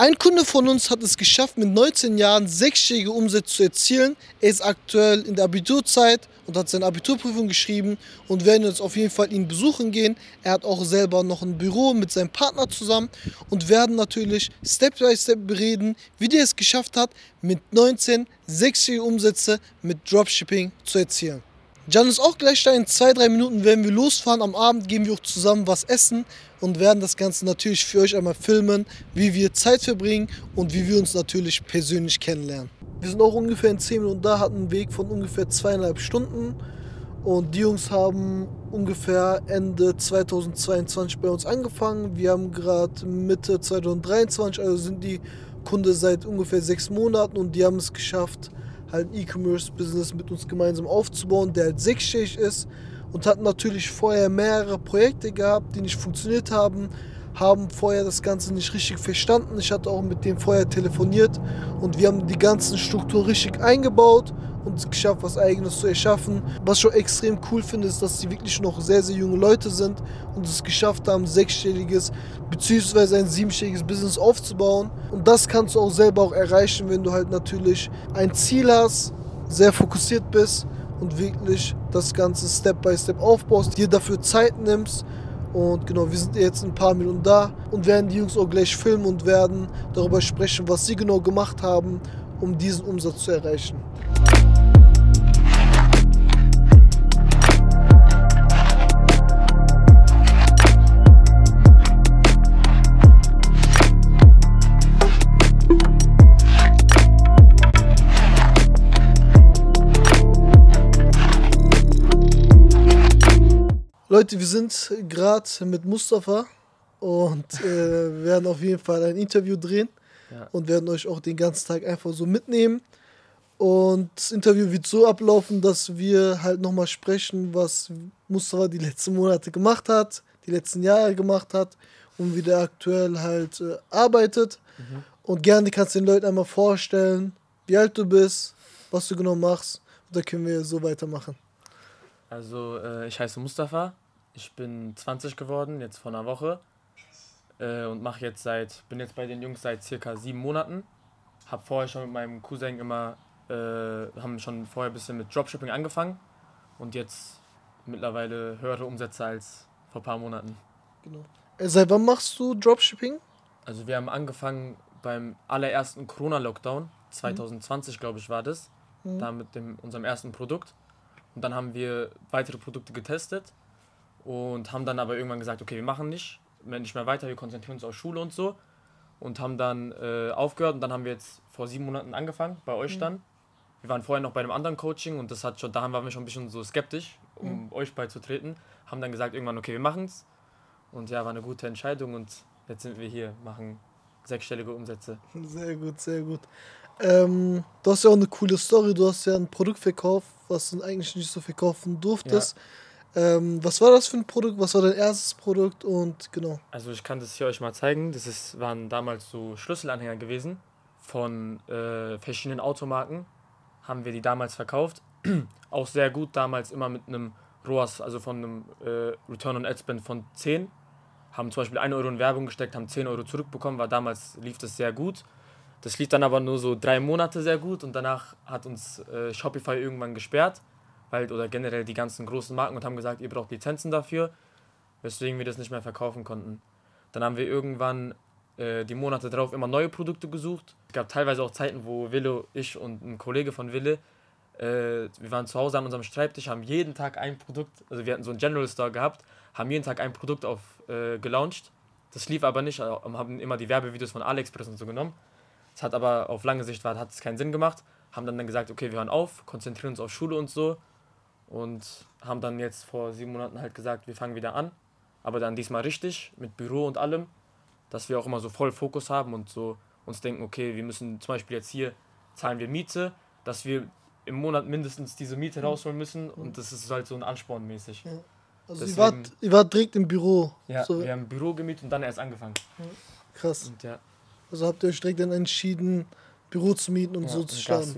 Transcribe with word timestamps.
Ein 0.00 0.16
Kunde 0.16 0.46
von 0.46 0.66
uns 0.66 0.88
hat 0.88 1.02
es 1.02 1.14
geschafft, 1.14 1.58
mit 1.58 1.68
19 1.68 2.16
Jahren 2.16 2.48
sechsstellige 2.48 3.10
Umsätze 3.10 3.52
zu 3.52 3.62
erzielen. 3.64 4.16
Er 4.40 4.48
ist 4.48 4.62
aktuell 4.62 5.20
in 5.26 5.34
der 5.34 5.44
Abiturzeit 5.44 6.26
und 6.46 6.56
hat 6.56 6.70
seine 6.70 6.86
Abiturprüfung 6.86 7.48
geschrieben 7.48 7.98
und 8.26 8.46
werden 8.46 8.62
jetzt 8.62 8.80
auf 8.80 8.96
jeden 8.96 9.10
Fall 9.10 9.30
ihn 9.30 9.46
besuchen 9.46 9.90
gehen. 9.90 10.16
Er 10.42 10.52
hat 10.52 10.64
auch 10.64 10.82
selber 10.86 11.22
noch 11.22 11.42
ein 11.42 11.58
Büro 11.58 11.92
mit 11.92 12.10
seinem 12.10 12.30
Partner 12.30 12.66
zusammen 12.66 13.10
und 13.50 13.68
werden 13.68 13.94
natürlich 13.94 14.50
Step 14.64 14.98
by 14.98 15.14
Step 15.14 15.46
bereden, 15.46 15.94
wie 16.18 16.28
der 16.28 16.44
es 16.44 16.56
geschafft 16.56 16.96
hat, 16.96 17.10
mit 17.42 17.58
19 17.70 18.26
sechsstellige 18.46 19.04
Umsätze 19.04 19.60
mit 19.82 20.10
Dropshipping 20.10 20.72
zu 20.82 21.00
erzielen. 21.00 21.49
Jan 21.88 22.08
ist 22.08 22.20
auch 22.20 22.36
gleich 22.36 22.62
da. 22.62 22.72
In 22.72 22.86
zwei, 22.86 23.12
drei 23.12 23.28
Minuten 23.28 23.64
werden 23.64 23.82
wir 23.84 23.90
losfahren. 23.90 24.42
Am 24.42 24.54
Abend 24.54 24.86
gehen 24.86 25.06
wir 25.06 25.14
auch 25.14 25.20
zusammen 25.20 25.66
was 25.66 25.84
essen 25.84 26.24
und 26.60 26.78
werden 26.78 27.00
das 27.00 27.16
Ganze 27.16 27.46
natürlich 27.46 27.84
für 27.86 28.00
euch 28.00 28.14
einmal 28.14 28.34
filmen, 28.34 28.86
wie 29.14 29.32
wir 29.32 29.52
Zeit 29.54 29.82
verbringen 29.82 30.28
und 30.54 30.74
wie 30.74 30.86
wir 30.86 30.98
uns 30.98 31.14
natürlich 31.14 31.64
persönlich 31.64 32.20
kennenlernen. 32.20 32.70
Wir 33.00 33.08
sind 33.08 33.20
auch 33.22 33.32
ungefähr 33.32 33.70
in 33.70 33.78
10 33.78 34.02
Minuten 34.02 34.22
da, 34.22 34.38
hatten 34.38 34.56
einen 34.56 34.70
Weg 34.70 34.92
von 34.92 35.06
ungefähr 35.06 35.48
zweieinhalb 35.48 35.98
Stunden. 35.98 36.54
Und 37.24 37.54
die 37.54 37.60
Jungs 37.60 37.90
haben 37.90 38.46
ungefähr 38.70 39.40
Ende 39.46 39.96
2022 39.96 41.18
bei 41.18 41.28
uns 41.28 41.46
angefangen. 41.46 42.16
Wir 42.16 42.30
haben 42.32 42.52
gerade 42.52 43.06
Mitte 43.06 43.58
2023, 43.60 44.62
also 44.62 44.76
sind 44.76 45.02
die 45.02 45.20
Kunde 45.64 45.94
seit 45.94 46.24
ungefähr 46.24 46.60
sechs 46.60 46.88
Monaten 46.88 47.36
und 47.36 47.54
die 47.54 47.64
haben 47.64 47.76
es 47.76 47.92
geschafft, 47.92 48.50
halt 48.92 49.12
ein 49.12 49.14
E-Commerce-Business 49.14 50.14
mit 50.14 50.30
uns 50.30 50.46
gemeinsam 50.46 50.86
aufzubauen, 50.86 51.52
der 51.52 51.64
halt 51.66 51.80
sechsstellig 51.80 52.36
ist 52.38 52.68
und 53.12 53.26
hatten 53.26 53.42
natürlich 53.42 53.90
vorher 53.90 54.28
mehrere 54.28 54.78
Projekte 54.78 55.32
gehabt, 55.32 55.74
die 55.74 55.80
nicht 55.80 55.96
funktioniert 55.96 56.50
haben, 56.50 56.88
haben 57.34 57.70
vorher 57.70 58.04
das 58.04 58.22
Ganze 58.22 58.52
nicht 58.52 58.74
richtig 58.74 58.98
verstanden. 58.98 59.58
Ich 59.58 59.70
hatte 59.72 59.90
auch 59.90 60.02
mit 60.02 60.24
dem 60.24 60.38
vorher 60.38 60.68
telefoniert 60.68 61.40
und 61.80 61.98
wir 61.98 62.08
haben 62.08 62.26
die 62.26 62.38
ganzen 62.38 62.76
Strukturen 62.76 63.26
richtig 63.26 63.60
eingebaut 63.60 64.32
und 64.64 64.78
es 64.78 64.88
geschafft, 64.88 65.22
was 65.22 65.38
Eigenes 65.38 65.78
zu 65.78 65.86
erschaffen. 65.86 66.42
Was 66.64 66.78
ich 66.78 66.86
auch 66.86 66.92
extrem 66.92 67.38
cool 67.50 67.62
finde, 67.62 67.88
ist, 67.88 68.02
dass 68.02 68.18
sie 68.18 68.30
wirklich 68.30 68.60
noch 68.60 68.80
sehr, 68.80 69.02
sehr 69.02 69.16
junge 69.16 69.36
Leute 69.36 69.70
sind 69.70 70.02
und 70.34 70.44
es 70.44 70.62
geschafft 70.62 71.08
haben, 71.08 71.26
sechsstelliges 71.26 72.12
bzw. 72.50 73.16
ein 73.16 73.26
siebenstelliges 73.26 73.82
Business 73.82 74.18
aufzubauen. 74.18 74.90
Und 75.10 75.26
das 75.26 75.48
kannst 75.48 75.74
du 75.74 75.80
auch 75.80 75.90
selber 75.90 76.22
auch 76.22 76.32
erreichen, 76.32 76.88
wenn 76.88 77.02
du 77.02 77.12
halt 77.12 77.30
natürlich 77.30 77.90
ein 78.14 78.32
Ziel 78.34 78.70
hast, 78.70 79.12
sehr 79.48 79.72
fokussiert 79.72 80.30
bist 80.30 80.66
und 81.00 81.18
wirklich 81.18 81.74
das 81.90 82.12
Ganze 82.12 82.48
Step 82.48 82.82
by 82.82 82.96
Step 82.96 83.20
aufbaust, 83.20 83.76
dir 83.76 83.88
dafür 83.88 84.20
Zeit 84.20 84.58
nimmst. 84.60 85.04
Und 85.52 85.86
genau, 85.86 86.08
wir 86.08 86.16
sind 86.16 86.36
jetzt 86.36 86.62
ein 86.62 86.74
paar 86.74 86.94
Minuten 86.94 87.22
da 87.22 87.50
und 87.72 87.84
werden 87.84 88.08
die 88.08 88.18
Jungs 88.18 88.36
auch 88.36 88.48
gleich 88.48 88.76
filmen 88.76 89.04
und 89.04 89.26
werden 89.26 89.66
darüber 89.92 90.20
sprechen, 90.20 90.68
was 90.68 90.86
sie 90.86 90.94
genau 90.94 91.20
gemacht 91.20 91.60
haben, 91.62 92.00
um 92.40 92.56
diesen 92.56 92.84
Umsatz 92.84 93.24
zu 93.24 93.32
erreichen. 93.32 93.76
Leute, 114.30 114.38
wir 114.38 114.46
sind 114.46 114.92
gerade 115.08 115.48
mit 115.64 115.84
Mustafa 115.84 116.46
und 117.00 117.52
äh, 117.64 117.64
werden 118.24 118.46
auf 118.46 118.62
jeden 118.62 118.78
Fall 118.78 119.02
ein 119.02 119.16
Interview 119.16 119.56
drehen 119.56 119.88
ja. 120.30 120.46
und 120.52 120.68
werden 120.68 120.88
euch 120.88 121.08
auch 121.08 121.18
den 121.18 121.36
ganzen 121.36 121.66
Tag 121.66 121.84
einfach 121.84 122.12
so 122.12 122.26
mitnehmen. 122.26 122.80
Und 123.58 124.08
das 124.14 124.30
Interview 124.30 124.70
wird 124.70 124.86
so 124.86 125.04
ablaufen, 125.08 125.60
dass 125.60 125.96
wir 125.96 126.40
halt 126.44 126.60
nochmal 126.60 126.86
sprechen, 126.86 127.52
was 127.52 127.90
Mustafa 128.28 128.68
die 128.68 128.78
letzten 128.78 129.16
Monate 129.16 129.50
gemacht 129.50 129.88
hat, 129.88 130.22
die 130.46 130.52
letzten 130.52 130.84
Jahre 130.84 131.16
gemacht 131.16 131.52
hat 131.52 131.76
und 132.16 132.36
wie 132.36 132.42
der 132.42 132.58
aktuell 132.58 133.18
halt 133.18 133.60
äh, 133.60 133.78
arbeitet. 133.90 134.60
Mhm. 134.78 135.02
Und 135.24 135.42
gerne 135.42 135.72
kannst 135.72 135.96
du 135.96 135.98
den 135.98 136.06
Leuten 136.06 136.26
einmal 136.26 136.44
vorstellen, 136.44 137.32
wie 137.66 137.76
alt 137.76 137.98
du 137.98 138.06
bist, 138.06 138.54
was 138.92 139.08
du 139.08 139.16
genau 139.16 139.34
machst. 139.34 139.80
Und 140.08 140.18
da 140.18 140.22
können 140.22 140.46
wir 140.46 140.62
so 140.62 140.80
weitermachen. 140.80 141.34
Also, 142.28 142.78
äh, 142.78 143.08
ich 143.08 143.18
heiße 143.18 143.40
Mustafa, 143.40 143.92
ich 144.34 144.52
bin 144.52 144.96
20 144.96 145.36
geworden, 145.36 145.80
jetzt 145.80 145.98
vor 145.98 146.12
einer 146.12 146.24
Woche. 146.24 146.60
Äh, 147.58 147.84
und 147.84 148.02
mache 148.02 148.20
jetzt 148.20 148.42
seit, 148.42 148.84
bin 148.88 149.00
jetzt 149.00 149.14
bei 149.14 149.26
den 149.26 149.42
Jungs 149.42 149.62
seit 149.62 149.82
circa 149.82 150.16
sieben 150.16 150.38
Monaten. 150.38 150.84
Hab 151.50 151.66
vorher 151.66 151.88
schon 151.88 152.02
mit 152.02 152.12
meinem 152.12 152.42
Cousin 152.42 152.78
immer, 152.78 153.16
äh, 153.48 153.52
haben 154.20 154.38
schon 154.38 154.66
vorher 154.66 154.90
ein 154.90 154.94
bisschen 154.94 155.16
mit 155.16 155.34
Dropshipping 155.34 155.70
angefangen. 155.70 156.18
Und 156.78 156.94
jetzt 156.94 157.40
mittlerweile 157.86 158.58
höhere 158.60 158.86
Umsätze 158.86 159.24
als 159.24 159.66
vor 159.92 160.00
ein 160.00 160.04
paar 160.04 160.18
Monaten. 160.18 160.56
Genau. 161.02 161.24
Äh, 161.58 161.68
seit 161.68 161.90
wann 161.90 162.04
machst 162.04 162.38
du 162.38 162.54
Dropshipping? 162.54 163.18
Also 163.66 163.86
wir 163.86 163.96
haben 163.96 164.08
angefangen 164.08 164.76
beim 165.02 165.36
allerersten 165.48 166.06
Corona-Lockdown, 166.06 166.90
2020 167.10 167.96
mhm. 167.96 168.00
glaube 168.00 168.18
ich 168.18 168.28
war 168.28 168.42
das, 168.42 168.70
mhm. 169.04 169.18
da 169.18 169.32
mit 169.32 169.54
dem, 169.54 169.78
unserem 169.82 170.04
ersten 170.04 170.32
Produkt. 170.32 170.74
Und 171.34 171.42
dann 171.42 171.54
haben 171.54 171.74
wir 171.74 172.10
weitere 172.30 172.58
Produkte 172.58 172.92
getestet 172.92 173.52
und 174.24 174.72
haben 174.72 174.84
dann 174.84 174.98
aber 174.98 175.16
irgendwann 175.16 175.38
gesagt, 175.38 175.62
okay, 175.62 175.76
wir 175.76 175.82
machen 175.82 176.08
nicht, 176.08 176.40
nicht 176.64 176.94
mehr 176.94 177.06
weiter, 177.06 177.28
wir 177.28 177.36
konzentrieren 177.36 177.76
uns 177.76 177.84
auf 177.84 177.94
Schule 177.94 178.20
und 178.20 178.32
so. 178.32 178.56
Und 179.18 179.38
haben 179.38 179.58
dann 179.58 179.92
äh, 179.92 180.30
aufgehört 180.30 180.74
und 180.74 180.80
dann 180.80 180.92
haben 180.92 181.04
wir 181.04 181.12
jetzt 181.12 181.42
vor 181.50 181.68
sieben 181.68 181.84
Monaten 181.84 182.14
angefangen, 182.14 182.56
bei 182.64 182.72
euch 182.72 182.96
mhm. 182.96 183.00
dann. 183.00 183.22
Wir 183.82 183.90
waren 183.90 184.02
vorher 184.02 184.22
noch 184.22 184.32
bei 184.32 184.40
einem 184.40 184.50
anderen 184.50 184.76
Coaching 184.76 185.18
und 185.18 185.30
das 185.30 185.44
hat 185.44 185.60
schon, 185.60 185.72
da 185.72 185.92
waren 185.92 186.04
wir 186.04 186.10
schon 186.10 186.22
ein 186.22 186.26
bisschen 186.26 186.48
so 186.48 186.62
skeptisch, 186.64 187.18
um 187.36 187.66
mhm. 187.66 187.72
euch 187.72 187.94
beizutreten. 187.94 188.56
Haben 188.86 189.00
dann 189.00 189.12
gesagt, 189.12 189.34
irgendwann, 189.34 189.58
okay, 189.58 189.72
wir 189.72 189.80
machen 189.80 190.04
es. 190.04 190.24
Und 190.92 191.10
ja, 191.10 191.22
war 191.24 191.30
eine 191.30 191.42
gute 191.42 191.66
Entscheidung 191.66 192.14
und 192.14 192.44
jetzt 192.68 192.82
sind 192.82 192.98
wir 192.98 193.08
hier, 193.08 193.34
machen 193.44 193.78
sechsstellige 194.24 194.72
Umsätze. 194.72 195.18
Sehr 195.44 195.76
gut, 195.76 196.00
sehr 196.00 196.22
gut. 196.22 196.40
Ähm, 197.00 197.64
du 197.82 197.90
hast 197.90 198.04
ja 198.04 198.10
auch 198.10 198.14
eine 198.14 198.26
coole 198.26 198.58
Story. 198.58 198.92
Du 198.92 199.08
hast 199.08 199.24
ja 199.24 199.34
ein 199.34 199.48
Produkt 199.48 199.78
verkauft, 199.78 200.28
was 200.48 200.70
du 200.70 200.82
eigentlich 200.82 201.16
nicht 201.16 201.30
so 201.30 201.40
verkaufen 201.40 202.00
durftest. 202.00 202.56
Ja. 202.56 202.62
Ähm, 203.16 203.62
was 203.64 203.80
war 203.80 203.90
das 203.90 204.06
für 204.06 204.18
ein 204.18 204.24
Produkt? 204.24 204.58
Was 204.58 204.74
war 204.74 204.82
dein 204.82 204.92
erstes 204.92 205.34
Produkt? 205.34 205.84
Und 205.84 206.32
genau. 206.32 206.60
Also 206.70 206.92
ich 206.92 207.02
kann 207.02 207.18
das 207.18 207.34
hier 207.34 207.46
euch 207.46 207.60
mal 207.60 207.72
zeigen. 207.72 208.12
Das 208.12 208.26
ist, 208.26 208.58
waren 208.60 208.88
damals 208.88 209.30
so 209.30 209.56
Schlüsselanhänger 209.56 210.16
gewesen 210.16 210.60
von 211.00 211.58
äh, 211.68 212.18
verschiedenen 212.18 212.60
Automarken. 212.60 213.26
Haben 213.82 214.04
wir 214.04 214.12
die 214.12 214.20
damals 214.20 214.54
verkauft. 214.54 215.02
auch 215.70 215.86
sehr 215.86 216.10
gut 216.10 216.30
damals 216.34 216.70
immer 216.70 216.88
mit 216.88 217.02
einem 217.08 217.32
ROAS, 217.66 218.00
also 218.00 218.20
von 218.20 218.36
einem 218.36 218.64
äh, 218.84 219.16
Return 219.30 219.56
on 219.56 219.66
Ad 219.66 219.78
Spend 219.78 220.02
von 220.02 220.24
10. 220.34 220.70
Haben 221.32 221.50
zum 221.50 221.62
Beispiel 221.62 221.78
1 221.78 221.94
Euro 221.94 222.08
in 222.08 222.18
Werbung 222.18 222.46
gesteckt, 222.46 222.74
haben 222.74 222.88
10 222.88 223.06
Euro 223.06 223.22
zurückbekommen, 223.24 223.78
war 223.78 223.88
damals 223.88 224.38
lief 224.40 224.58
das 224.58 224.76
sehr 224.76 224.92
gut. 224.92 225.24
Das 225.82 225.98
lief 225.98 226.08
dann 226.08 226.22
aber 226.22 226.40
nur 226.40 226.58
so 226.58 226.74
drei 226.74 227.00
Monate 227.00 227.42
sehr 227.42 227.58
gut 227.58 227.84
und 227.84 227.94
danach 227.94 228.36
hat 228.44 228.66
uns 228.66 228.98
äh, 228.98 229.32
Shopify 229.32 229.76
irgendwann 229.76 230.14
gesperrt, 230.14 230.60
weil, 231.10 231.30
oder 231.32 231.48
generell 231.48 231.84
die 231.84 231.94
ganzen 231.94 232.26
großen 232.26 232.54
Marken 232.54 232.76
und 232.76 232.84
haben 232.84 232.96
gesagt, 232.96 233.20
ihr 233.20 233.28
braucht 233.28 233.50
Lizenzen 233.50 233.90
dafür, 233.90 234.30
weswegen 235.02 235.38
wir 235.38 235.44
das 235.44 235.58
nicht 235.58 235.70
mehr 235.70 235.82
verkaufen 235.82 236.24
konnten. 236.24 236.60
Dann 237.12 237.24
haben 237.24 237.36
wir 237.36 237.46
irgendwann 237.46 238.14
äh, 238.56 238.84
die 238.84 238.94
Monate 238.94 239.30
drauf 239.30 239.52
immer 239.52 239.66
neue 239.66 239.88
Produkte 239.88 240.28
gesucht. 240.28 240.74
Es 240.88 240.94
gab 240.94 241.08
teilweise 241.08 241.42
auch 241.42 241.50
Zeiten, 241.50 241.84
wo 241.84 242.12
Wille, 242.12 242.44
ich 242.52 242.76
und 242.76 243.02
ein 243.04 243.18
Kollege 243.18 243.52
von 243.52 243.72
Wille, 243.72 243.98
äh, 244.58 245.08
wir 245.20 245.30
waren 245.30 245.46
zu 245.46 245.58
Hause 245.58 245.78
an 245.78 245.84
unserem 245.84 246.02
Schreibtisch, 246.02 246.48
haben 246.48 246.62
jeden 246.62 246.94
Tag 246.94 247.18
ein 247.18 247.38
Produkt, 247.38 247.84
also 247.90 248.06
wir 248.06 248.12
hatten 248.12 248.24
so 248.24 248.30
einen 248.30 248.38
General 248.38 248.68
Store 248.68 248.90
gehabt, 248.90 249.24
haben 249.54 249.70
jeden 249.70 249.84
Tag 249.84 250.00
ein 250.00 250.12
Produkt 250.12 250.44
auf 250.44 250.60
äh, 250.88 251.18
gelauncht. 251.18 251.72
Das 252.12 252.28
lief 252.28 252.42
aber 252.42 252.60
nicht, 252.60 252.80
haben 252.80 253.38
immer 253.38 253.56
die 253.56 253.68
Werbevideos 253.68 254.10
von 254.10 254.22
AliExpress 254.22 254.66
und 254.66 254.76
so 254.76 254.84
genommen 254.84 255.14
es 255.74 255.82
hat 255.82 255.94
aber 255.94 256.30
auf 256.30 256.44
lange 256.44 256.64
Sicht 256.64 256.84
war, 256.84 256.98
hat 256.98 257.10
es 257.10 257.20
keinen 257.20 257.38
Sinn 257.38 257.52
gemacht. 257.52 257.82
Haben 258.12 258.26
dann, 258.26 258.36
dann 258.36 258.46
gesagt, 258.46 258.70
okay, 258.70 258.90
wir 258.90 258.98
hören 258.98 259.08
auf, 259.08 259.46
konzentrieren 259.46 259.92
uns 259.92 260.00
auf 260.00 260.12
Schule 260.12 260.36
und 260.36 260.50
so. 260.50 260.76
Und 261.50 262.06
haben 262.22 262.40
dann 262.40 262.58
jetzt 262.58 262.84
vor 262.84 263.12
sieben 263.12 263.32
Monaten 263.32 263.60
halt 263.60 263.74
gesagt, 263.74 264.06
wir 264.06 264.14
fangen 264.14 264.34
wieder 264.34 264.54
an. 264.54 264.70
Aber 265.22 265.40
dann 265.40 265.56
diesmal 265.56 265.82
richtig, 265.82 266.32
mit 266.36 266.56
Büro 266.56 266.86
und 266.86 266.96
allem. 266.96 267.26
Dass 267.90 268.08
wir 268.08 268.18
auch 268.18 268.26
immer 268.26 268.40
so 268.40 268.48
voll 268.48 268.72
Fokus 268.72 269.10
haben 269.10 269.34
und 269.34 269.50
so 269.50 269.76
uns 270.06 270.20
denken, 270.20 270.42
okay, 270.42 270.76
wir 270.76 270.82
müssen 270.82 271.20
zum 271.20 271.34
Beispiel 271.34 271.56
jetzt 271.56 271.68
hier 271.68 271.92
zahlen 272.34 272.58
wir 272.58 272.68
Miete, 272.68 273.12
dass 273.44 273.64
wir 273.64 273.88
im 274.24 274.36
Monat 274.36 274.66
mindestens 274.66 275.16
diese 275.16 275.36
Miete 275.36 275.60
rausholen 275.62 275.98
müssen. 275.98 276.30
Und 276.30 276.56
das 276.56 276.72
ist 276.72 276.90
halt 276.90 277.06
so 277.06 277.14
ein 277.14 277.22
Ansporn 277.22 277.66
mäßig. 277.66 278.04
Ja. 278.04 278.12
Also 278.68 278.86
Deswegen, 278.86 278.90
ihr, 278.90 278.96
wart, 278.96 279.32
ihr 279.40 279.52
wart 279.52 279.74
direkt 279.74 279.96
im 279.96 280.06
Büro. 280.06 280.52
Ja, 280.68 280.84
so. 280.84 281.02
wir 281.02 281.10
haben 281.10 281.22
ein 281.22 281.28
Büro 281.28 281.52
gemietet 281.52 281.84
und 281.84 281.90
dann 281.90 282.02
erst 282.02 282.20
angefangen. 282.20 282.54
Krass. 283.34 283.66
Und 283.66 283.82
ja, 283.82 283.98
also 284.50 284.66
habt 284.66 284.82
ihr 284.84 284.90
euch 284.90 285.00
direkt 285.00 285.20
dann 285.20 285.32
entschieden, 285.32 286.06
Büro 286.50 286.74
zu 286.74 286.92
mieten 286.92 287.16
und 287.16 287.24
ja, 287.24 287.28
so 287.28 287.44
zu 287.44 287.56
starten. 287.56 287.96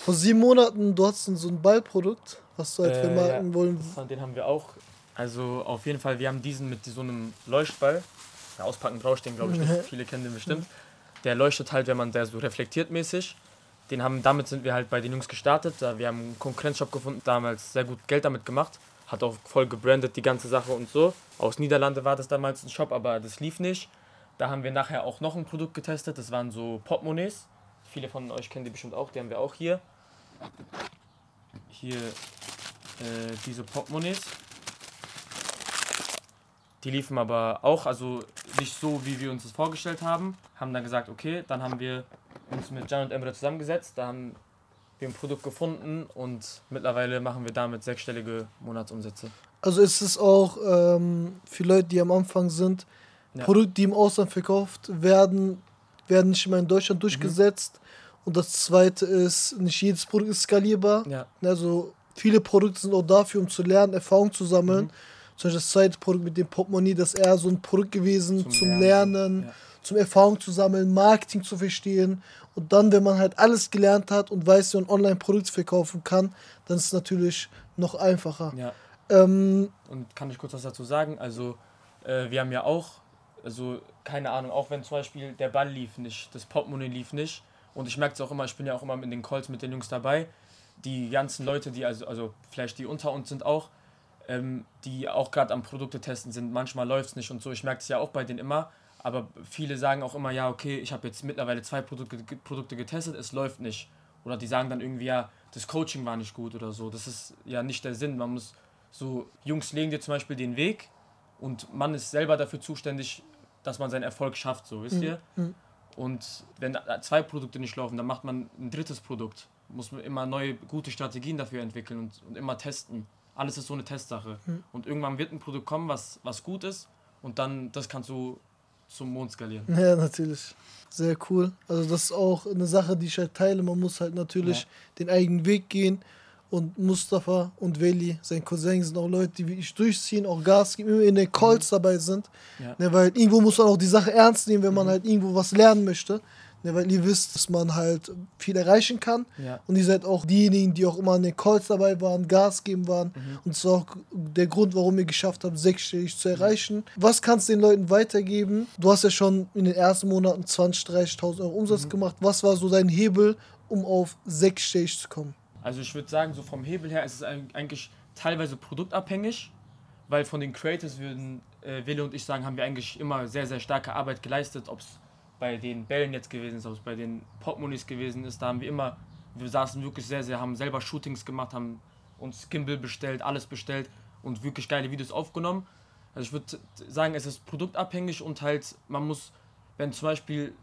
Vor 0.00 0.14
sieben 0.14 0.38
Monaten, 0.38 0.94
du 0.94 1.06
hast 1.06 1.24
so 1.24 1.48
ein 1.48 1.60
Ballprodukt, 1.60 2.38
was 2.56 2.76
du 2.76 2.84
halt 2.84 2.96
äh, 2.96 3.00
vermarkten 3.00 3.48
ja, 3.48 3.54
wollen. 3.54 3.80
Den 4.08 4.20
haben 4.20 4.34
wir 4.34 4.46
auch. 4.46 4.70
Also 5.14 5.62
auf 5.64 5.86
jeden 5.86 6.00
Fall, 6.00 6.18
wir 6.18 6.28
haben 6.28 6.42
diesen 6.42 6.68
mit 6.68 6.84
so 6.84 7.00
einem 7.00 7.32
Leuchtball. 7.46 8.02
Ja, 8.58 8.64
auspacken 8.64 8.98
brauchst 8.98 9.24
den, 9.24 9.36
glaube 9.36 9.52
ich, 9.52 9.58
nicht. 9.58 9.72
Viele 9.88 10.04
kennen 10.04 10.24
den 10.24 10.34
bestimmt. 10.34 10.66
Der 11.24 11.34
leuchtet 11.34 11.72
halt, 11.72 11.86
wenn 11.86 11.96
man 11.96 12.12
der 12.12 12.26
so 12.26 12.38
reflektiert 12.38 12.90
mäßig. 12.90 13.36
Den 13.90 14.02
haben, 14.02 14.22
damit 14.22 14.48
sind 14.48 14.64
wir 14.64 14.72
halt 14.72 14.88
bei 14.90 15.00
den 15.00 15.12
Jungs 15.12 15.28
gestartet. 15.28 15.74
Wir 15.80 16.08
haben 16.08 16.20
einen 16.20 16.38
Konkurrenzshop 16.38 16.90
gefunden, 16.90 17.20
damals 17.24 17.72
sehr 17.72 17.84
gut 17.84 17.98
Geld 18.06 18.24
damit 18.24 18.46
gemacht. 18.46 18.78
Hat 19.06 19.22
auch 19.22 19.36
voll 19.44 19.66
gebrandet 19.66 20.16
die 20.16 20.22
ganze 20.22 20.48
Sache 20.48 20.72
und 20.72 20.88
so. 20.90 21.12
Aus 21.38 21.58
Niederlande 21.58 22.04
war 22.04 22.16
das 22.16 22.28
damals 22.28 22.62
ein 22.62 22.70
Shop, 22.70 22.92
aber 22.92 23.20
das 23.20 23.40
lief 23.40 23.60
nicht. 23.60 23.88
Da 24.38 24.48
haben 24.48 24.62
wir 24.62 24.70
nachher 24.70 25.04
auch 25.04 25.20
noch 25.20 25.36
ein 25.36 25.44
Produkt 25.44 25.74
getestet. 25.74 26.18
Das 26.18 26.30
waren 26.30 26.50
so 26.50 26.80
Portemonnaies. 26.84 27.46
Viele 27.90 28.08
von 28.08 28.30
euch 28.30 28.48
kennen 28.48 28.64
die 28.64 28.70
bestimmt 28.70 28.94
auch. 28.94 29.10
Die 29.10 29.20
haben 29.20 29.30
wir 29.30 29.38
auch 29.38 29.54
hier. 29.54 29.80
Hier 31.68 32.00
äh, 33.00 33.34
diese 33.46 33.62
Portemonnaies. 33.62 34.20
Die 36.84 36.90
liefen 36.90 37.16
aber 37.16 37.60
auch, 37.62 37.86
also 37.86 38.20
nicht 38.60 38.78
so, 38.78 39.00
wie 39.04 39.18
wir 39.18 39.30
uns 39.30 39.42
das 39.42 39.52
vorgestellt 39.52 40.02
haben. 40.02 40.36
Haben 40.56 40.74
dann 40.74 40.84
gesagt, 40.84 41.08
okay, 41.08 41.42
dann 41.48 41.62
haben 41.62 41.80
wir 41.80 42.04
uns 42.50 42.70
mit 42.70 42.90
Jan 42.90 43.06
und 43.06 43.10
Emre 43.10 43.32
zusammengesetzt. 43.32 43.94
Da 43.96 44.08
haben 44.08 44.34
wir 44.98 45.08
ein 45.08 45.14
Produkt 45.14 45.42
gefunden 45.42 46.06
und 46.14 46.62
mittlerweile 46.70 47.20
machen 47.20 47.44
wir 47.44 47.52
damit 47.52 47.82
sechsstellige 47.82 48.46
Monatsumsätze. 48.60 49.30
Also 49.62 49.80
ist 49.80 50.02
es 50.02 50.18
auch 50.18 50.58
ähm, 50.62 51.40
für 51.46 51.64
Leute, 51.64 51.84
die 51.84 52.00
am 52.00 52.10
Anfang 52.10 52.50
sind, 52.50 52.86
ja. 53.32 53.44
Produkte, 53.44 53.72
die 53.72 53.84
im 53.84 53.94
Ausland 53.94 54.30
verkauft 54.30 54.90
werden, 54.92 55.62
werden 56.06 56.30
nicht 56.30 56.46
immer 56.46 56.58
in 56.58 56.68
Deutschland 56.68 57.02
durchgesetzt. 57.02 57.80
Mhm. 57.80 58.20
Und 58.26 58.36
das 58.36 58.52
zweite 58.52 59.06
ist, 59.06 59.58
nicht 59.58 59.80
jedes 59.80 60.06
Produkt 60.06 60.30
ist 60.30 60.42
skalierbar. 60.42 61.06
Ja. 61.08 61.26
Also 61.42 61.94
viele 62.14 62.40
Produkte 62.40 62.80
sind 62.80 62.94
auch 62.94 63.02
dafür, 63.02 63.40
um 63.40 63.48
zu 63.48 63.62
lernen, 63.62 63.94
Erfahrung 63.94 64.32
zu 64.32 64.44
sammeln. 64.44 64.86
Mhm. 64.86 64.90
Zum 65.36 65.48
Beispiel 65.48 65.58
das 65.58 65.70
zweite 65.70 65.98
Produkt 65.98 66.24
mit 66.24 66.36
dem 66.36 66.46
Portemonnaie, 66.46 66.94
das 66.94 67.14
ist 67.14 67.20
eher 67.20 67.36
so 67.36 67.48
ein 67.48 67.60
Produkt 67.60 67.92
gewesen 67.92 68.42
zum, 68.42 68.50
zum 68.50 68.68
Lernen, 68.78 69.12
Lernen 69.12 69.42
ja. 69.44 69.54
zum 69.82 69.96
Erfahrung 69.96 70.38
zu 70.38 70.52
sammeln, 70.52 70.94
Marketing 70.94 71.42
zu 71.42 71.58
verstehen. 71.58 72.22
Und 72.54 72.72
dann, 72.72 72.92
wenn 72.92 73.02
man 73.02 73.18
halt 73.18 73.38
alles 73.38 73.70
gelernt 73.70 74.12
hat 74.12 74.30
und 74.30 74.46
weiß, 74.46 74.74
wie 74.74 74.78
man 74.78 74.88
online 74.88 75.16
Produkte 75.16 75.52
verkaufen 75.52 76.04
kann, 76.04 76.32
dann 76.66 76.76
ist 76.76 76.86
es 76.86 76.92
natürlich 76.92 77.48
noch 77.76 77.96
einfacher. 77.96 78.52
Ja. 78.56 78.72
Ähm, 79.10 79.70
und 79.88 80.14
kann 80.14 80.30
ich 80.30 80.38
kurz 80.38 80.52
was 80.52 80.62
dazu 80.62 80.84
sagen? 80.84 81.18
Also, 81.18 81.58
äh, 82.04 82.30
wir 82.30 82.40
haben 82.40 82.52
ja 82.52 82.62
auch, 82.62 83.00
also 83.42 83.80
keine 84.04 84.30
Ahnung, 84.30 84.52
auch 84.52 84.70
wenn 84.70 84.82
zum 84.84 84.98
Beispiel 84.98 85.32
der 85.32 85.48
Ball 85.48 85.68
lief 85.68 85.98
nicht, 85.98 86.34
das 86.34 86.44
Portemonnaie 86.44 86.88
lief 86.88 87.12
nicht. 87.12 87.42
Und 87.74 87.88
ich 87.88 87.98
merke 87.98 88.14
es 88.14 88.20
auch 88.20 88.30
immer, 88.30 88.44
ich 88.44 88.54
bin 88.56 88.66
ja 88.66 88.74
auch 88.74 88.82
immer 88.82 88.94
in 89.02 89.10
den 89.10 89.22
Calls 89.22 89.48
mit 89.48 89.60
den 89.62 89.72
Jungs 89.72 89.88
dabei. 89.88 90.28
Die 90.78 91.10
ganzen 91.10 91.46
Leute, 91.46 91.70
die 91.70 91.84
also, 91.84 92.06
also 92.06 92.34
vielleicht 92.50 92.78
die 92.78 92.86
unter 92.86 93.12
uns 93.12 93.28
sind 93.28 93.44
auch, 93.44 93.70
ähm, 94.28 94.64
die 94.84 95.08
auch 95.08 95.30
gerade 95.30 95.52
am 95.52 95.62
Produkte 95.62 96.00
testen 96.00 96.32
sind. 96.32 96.52
Manchmal 96.52 96.86
läuft 96.86 97.10
es 97.10 97.16
nicht 97.16 97.30
und 97.30 97.42
so. 97.42 97.52
Ich 97.52 97.64
merke 97.64 97.80
es 97.80 97.88
ja 97.88 97.98
auch 97.98 98.10
bei 98.10 98.24
denen 98.24 98.38
immer. 98.38 98.70
Aber 98.98 99.28
viele 99.48 99.76
sagen 99.76 100.02
auch 100.02 100.14
immer, 100.14 100.30
ja, 100.30 100.48
okay, 100.48 100.78
ich 100.78 100.92
habe 100.92 101.06
jetzt 101.06 101.24
mittlerweile 101.24 101.60
zwei 101.60 101.82
Produkte, 101.82 102.16
Produkte 102.36 102.74
getestet, 102.74 103.16
es 103.16 103.32
läuft 103.32 103.60
nicht. 103.60 103.90
Oder 104.24 104.38
die 104.38 104.46
sagen 104.46 104.70
dann 104.70 104.80
irgendwie, 104.80 105.04
ja, 105.04 105.30
das 105.52 105.66
Coaching 105.66 106.04
war 106.06 106.16
nicht 106.16 106.32
gut 106.32 106.54
oder 106.54 106.72
so. 106.72 106.88
Das 106.88 107.06
ist 107.06 107.34
ja 107.44 107.62
nicht 107.62 107.84
der 107.84 107.94
Sinn. 107.94 108.16
Man 108.16 108.30
muss 108.30 108.54
so, 108.90 109.28
Jungs 109.44 109.72
legen 109.72 109.90
dir 109.90 110.00
zum 110.00 110.14
Beispiel 110.14 110.36
den 110.36 110.56
Weg 110.56 110.88
und 111.38 111.72
man 111.74 111.94
ist 111.94 112.10
selber 112.10 112.36
dafür 112.36 112.60
zuständig, 112.60 113.22
dass 113.62 113.78
man 113.78 113.90
seinen 113.90 114.04
Erfolg 114.04 114.36
schafft, 114.36 114.66
so, 114.66 114.82
wisst 114.82 114.96
mhm. 114.96 115.02
ihr? 115.02 115.20
Mhm. 115.36 115.54
Und 115.96 116.44
wenn 116.58 116.78
zwei 117.02 117.22
Produkte 117.22 117.58
nicht 117.58 117.76
laufen, 117.76 117.96
dann 117.96 118.06
macht 118.06 118.24
man 118.24 118.48
ein 118.58 118.70
drittes 118.70 119.00
Produkt. 119.00 119.48
Muss 119.68 119.92
man 119.92 120.02
immer 120.02 120.26
neue, 120.26 120.54
gute 120.54 120.90
Strategien 120.90 121.36
dafür 121.36 121.62
entwickeln 121.62 121.98
und, 121.98 122.22
und 122.28 122.36
immer 122.36 122.56
testen 122.56 123.06
alles 123.34 123.58
ist 123.58 123.66
so 123.66 123.74
eine 123.74 123.84
Testsache. 123.84 124.38
Mhm. 124.46 124.64
Und 124.72 124.86
irgendwann 124.86 125.18
wird 125.18 125.32
ein 125.32 125.38
Produkt 125.38 125.66
kommen, 125.66 125.88
was, 125.88 126.20
was 126.22 126.42
gut 126.42 126.64
ist 126.64 126.88
und 127.22 127.38
dann 127.38 127.72
das 127.72 127.88
kannst 127.88 128.08
du 128.08 128.38
zum 128.88 129.12
Mond 129.12 129.32
skalieren. 129.32 129.64
Ja, 129.68 129.96
natürlich. 129.96 130.54
Sehr 130.90 131.16
cool. 131.28 131.52
Also 131.66 131.88
das 131.88 132.04
ist 132.04 132.12
auch 132.12 132.46
eine 132.46 132.66
Sache, 132.66 132.96
die 132.96 133.06
ich 133.06 133.18
halt 133.18 133.34
teile. 133.34 133.62
Man 133.62 133.80
muss 133.80 134.00
halt 134.00 134.14
natürlich 134.14 134.60
ja. 134.60 134.66
den 134.98 135.10
eigenen 135.10 135.44
Weg 135.44 135.68
gehen. 135.68 136.00
Und 136.50 136.78
Mustafa 136.78 137.50
und 137.56 137.80
Veli, 137.80 138.16
sein 138.22 138.44
Cousin, 138.44 138.80
sind 138.80 138.96
auch 138.96 139.08
Leute, 139.08 139.32
die 139.38 139.48
wie 139.48 139.54
ich 139.54 139.74
durchziehen, 139.74 140.24
auch 140.24 140.44
Gas 140.44 140.76
geben, 140.76 140.90
immer 140.90 141.02
in 141.02 141.16
den 141.16 141.32
Calls 141.32 141.68
mhm. 141.68 141.74
dabei 141.74 141.98
sind. 141.98 142.30
Ja. 142.60 142.76
Ne, 142.78 142.92
weil 142.92 143.08
irgendwo 143.08 143.40
muss 143.40 143.58
man 143.58 143.66
auch 143.66 143.76
die 143.76 143.86
Sache 143.86 144.12
ernst 144.12 144.46
nehmen, 144.46 144.62
wenn 144.62 144.74
man 144.74 144.86
mhm. 144.86 144.90
halt 144.90 145.04
irgendwo 145.04 145.34
was 145.34 145.50
lernen 145.50 145.84
möchte. 145.84 146.20
Ja, 146.64 146.74
weil 146.74 146.90
ihr 146.90 147.04
wisst, 147.04 147.34
dass 147.34 147.50
man 147.50 147.74
halt 147.74 148.10
viel 148.38 148.56
erreichen 148.56 148.98
kann. 148.98 149.26
Ja. 149.36 149.60
Und 149.66 149.76
ihr 149.76 149.84
seid 149.84 150.04
auch 150.06 150.24
diejenigen, 150.24 150.72
die 150.72 150.86
auch 150.86 150.96
immer 150.96 151.12
an 151.12 151.22
den 151.22 151.36
Calls 151.36 151.66
dabei 151.66 152.00
waren, 152.00 152.26
Gas 152.26 152.64
geben 152.64 152.88
waren. 152.88 153.08
Mhm. 153.08 153.38
Und 153.44 153.50
das 153.50 153.58
ist 153.58 153.66
auch 153.66 153.86
der 154.10 154.46
Grund, 154.46 154.74
warum 154.74 154.98
ihr 154.98 155.04
geschafft 155.04 155.44
habt, 155.44 155.58
sechsstellig 155.58 156.16
zu 156.16 156.30
erreichen. 156.30 156.76
Mhm. 156.76 156.82
Was 156.96 157.20
kannst 157.20 157.48
du 157.48 157.52
den 157.52 157.60
Leuten 157.60 157.90
weitergeben? 157.90 158.66
Du 158.78 158.90
hast 158.90 159.04
ja 159.04 159.10
schon 159.10 159.46
in 159.54 159.66
den 159.66 159.74
ersten 159.74 160.08
Monaten 160.08 160.42
20.000, 160.42 161.18
30.000 161.18 161.40
Euro 161.40 161.50
Umsatz 161.50 161.84
mhm. 161.84 161.90
gemacht. 161.90 162.16
Was 162.20 162.42
war 162.42 162.56
so 162.56 162.70
dein 162.70 162.88
Hebel, 162.88 163.36
um 163.68 163.84
auf 163.84 164.16
sechsstellig 164.24 164.98
zu 164.98 165.08
kommen? 165.08 165.34
Also 165.62 165.82
ich 165.82 165.94
würde 165.94 166.08
sagen, 166.08 166.32
so 166.32 166.42
vom 166.42 166.64
Hebel 166.64 166.90
her 166.90 167.04
ist 167.04 167.16
es 167.16 167.22
eigentlich 167.22 167.90
teilweise 168.14 168.56
produktabhängig, 168.56 169.50
weil 170.08 170.24
von 170.24 170.40
den 170.40 170.54
Creators 170.54 170.98
würden 170.98 171.42
äh, 171.62 171.84
Wille 171.86 172.04
und 172.04 172.14
ich 172.14 172.24
sagen, 172.24 172.44
haben 172.44 172.56
wir 172.56 172.64
eigentlich 172.64 173.00
immer 173.00 173.26
sehr, 173.26 173.46
sehr 173.46 173.60
starke 173.60 173.94
Arbeit 173.94 174.22
geleistet, 174.22 174.68
ob 174.68 174.80
es 174.80 174.98
bei 175.38 175.56
den 175.56 175.86
Bällen 175.86 176.12
jetzt 176.12 176.30
gewesen 176.30 176.58
ist, 176.58 176.66
ob 176.66 176.74
es 176.74 176.80
bei 176.80 176.94
den 176.94 177.22
Portemonnaies 177.40 177.86
gewesen 177.86 178.24
ist, 178.24 178.40
da 178.40 178.48
haben 178.48 178.60
wir 178.60 178.68
immer, 178.68 178.96
wir 179.34 179.48
saßen 179.48 179.82
wirklich 179.82 180.06
sehr, 180.06 180.22
sehr, 180.22 180.40
haben 180.40 180.56
selber 180.56 180.80
Shootings 180.80 181.24
gemacht, 181.24 181.54
haben 181.54 181.80
uns 182.18 182.48
Gimbal 182.48 182.76
bestellt, 182.76 183.22
alles 183.22 183.46
bestellt 183.46 183.90
und 184.22 184.42
wirklich 184.42 184.68
geile 184.68 184.90
Videos 184.90 185.10
aufgenommen. 185.10 185.66
Also 186.14 186.26
ich 186.26 186.32
würde 186.32 186.58
sagen, 186.88 187.14
es 187.14 187.26
ist 187.26 187.44
produktabhängig 187.46 188.22
und 188.22 188.42
halt, 188.42 188.76
man 188.88 189.06
muss, 189.06 189.32
wenn 189.76 189.92
zum 189.92 190.08
Beispiel 190.08 190.54